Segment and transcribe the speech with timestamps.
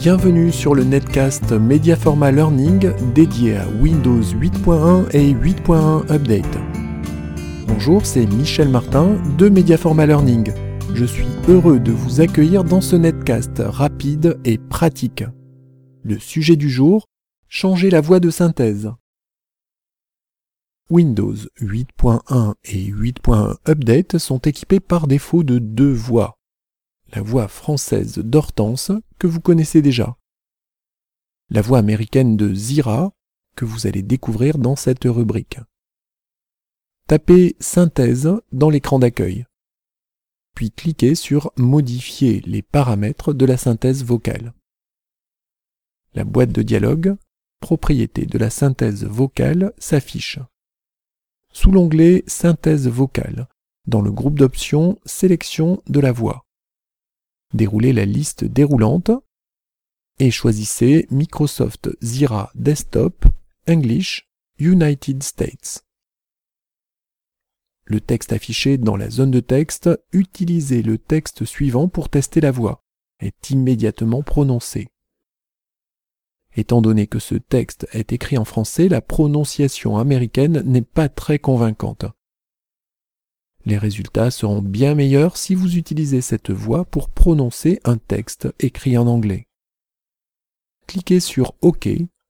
[0.00, 6.58] bienvenue sur le netcast Mediaforma Learning dédié à Windows 8.1 et 8.1 Update.
[7.66, 10.54] Bonjour, c'est Michel Martin de Mediaforma Learning.
[10.94, 15.22] Je suis heureux de vous accueillir dans ce netcast rapide et pratique.
[16.02, 17.04] Le sujet du jour,
[17.48, 18.90] changer la voix de synthèse.
[20.88, 26.39] Windows 8.1 et 8.1 Update sont équipés par défaut de deux voix
[27.12, 30.16] la voix française d'Hortense que vous connaissez déjà,
[31.50, 33.12] la voix américaine de Zira
[33.56, 35.58] que vous allez découvrir dans cette rubrique.
[37.08, 39.44] Tapez Synthèse dans l'écran d'accueil,
[40.54, 44.52] puis cliquez sur Modifier les paramètres de la synthèse vocale.
[46.14, 47.16] La boîte de dialogue
[47.60, 50.38] Propriétés de la synthèse vocale s'affiche.
[51.52, 53.48] Sous l'onglet Synthèse vocale,
[53.86, 56.46] dans le groupe d'options Sélection de la voix
[57.54, 59.10] déroulez la liste déroulante
[60.18, 63.26] et choisissez Microsoft Zira Desktop
[63.68, 65.84] English United States.
[67.84, 72.52] Le texte affiché dans la zone de texte, utilisez le texte suivant pour tester la
[72.52, 72.84] voix,
[73.18, 74.88] est immédiatement prononcé.
[76.54, 81.38] Étant donné que ce texte est écrit en français, la prononciation américaine n'est pas très
[81.38, 82.04] convaincante.
[83.66, 88.96] Les résultats seront bien meilleurs si vous utilisez cette voix pour prononcer un texte écrit
[88.96, 89.48] en anglais.
[90.86, 91.88] Cliquez sur OK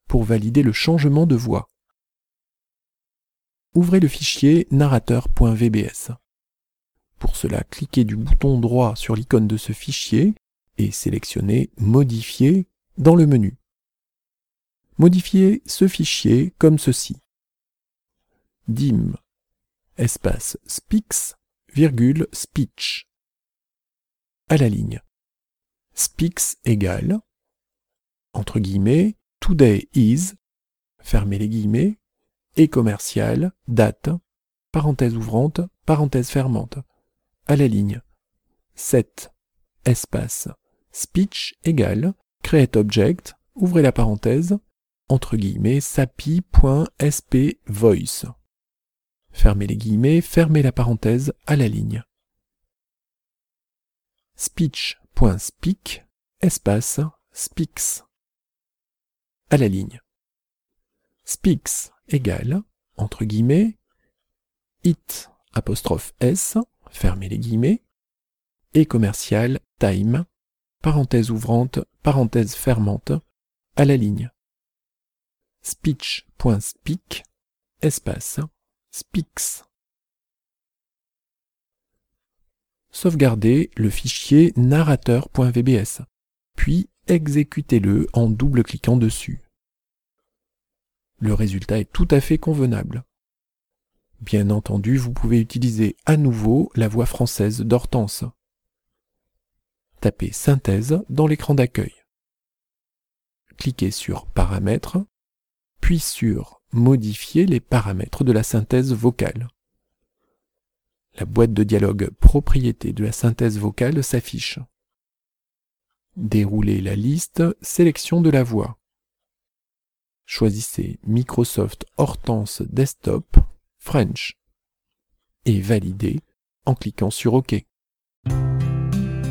[0.09, 1.71] pour valider le changement de voix.
[3.75, 6.11] Ouvrez le fichier narrateur.vbs.
[7.21, 10.35] Pour cela, cliquez du bouton droit sur l'icône de ce fichier
[10.79, 12.67] et sélectionnez Modifier
[12.99, 13.57] dans le menu.
[14.99, 17.17] Modifiez ce fichier comme ceci.
[18.67, 19.15] dim
[20.01, 21.37] espace speaks,
[21.75, 23.07] virgule speech.
[24.49, 25.01] À la ligne.
[25.95, 27.21] Speaks égale,
[28.33, 30.33] entre guillemets, today is,
[31.01, 31.99] fermez les guillemets,
[32.57, 34.09] et commercial, date,
[34.73, 36.79] parenthèse ouvrante, parenthèse fermante.
[37.47, 38.01] À la ligne.
[38.77, 39.31] 7,
[39.85, 40.49] espace,
[40.93, 44.59] speech égale, create object, ouvrez la parenthèse,
[45.09, 48.25] entre guillemets, sapi.sp voice
[49.33, 52.03] fermez les guillemets, fermez la parenthèse à la ligne.
[54.37, 56.07] Speech.speak,
[56.41, 57.01] espace,
[57.33, 58.03] speaks.
[59.51, 60.01] À la ligne.
[61.25, 62.63] Speaks égale,
[62.97, 63.79] entre guillemets,
[64.85, 66.57] it, apostrophe s,
[66.91, 67.83] fermez les guillemets,
[68.75, 70.25] et commercial, time,
[70.83, 73.13] parenthèse ouvrante, parenthèse fermante,
[73.77, 74.31] à la ligne.
[75.63, 77.25] Speech.speak,
[77.83, 78.41] espace,
[78.91, 79.65] Speaks.
[82.91, 86.03] Sauvegardez le fichier narrateur.vbs,
[86.57, 89.41] puis exécutez-le en double-cliquant dessus.
[91.19, 93.05] Le résultat est tout à fait convenable.
[94.21, 98.25] Bien entendu, vous pouvez utiliser à nouveau la voix française d'Hortense.
[100.01, 101.95] Tapez Synthèse dans l'écran d'accueil.
[103.57, 104.99] Cliquez sur Paramètres,
[105.91, 109.49] puis sur modifier les paramètres de la synthèse vocale.
[111.17, 114.61] La boîte de dialogue Propriétés de la synthèse vocale s'affiche.
[116.15, 118.79] Déroulez la liste Sélection de la voix.
[120.27, 123.39] Choisissez Microsoft Hortense Desktop
[123.79, 124.39] French
[125.45, 126.21] et validez
[126.67, 127.67] en cliquant sur OK.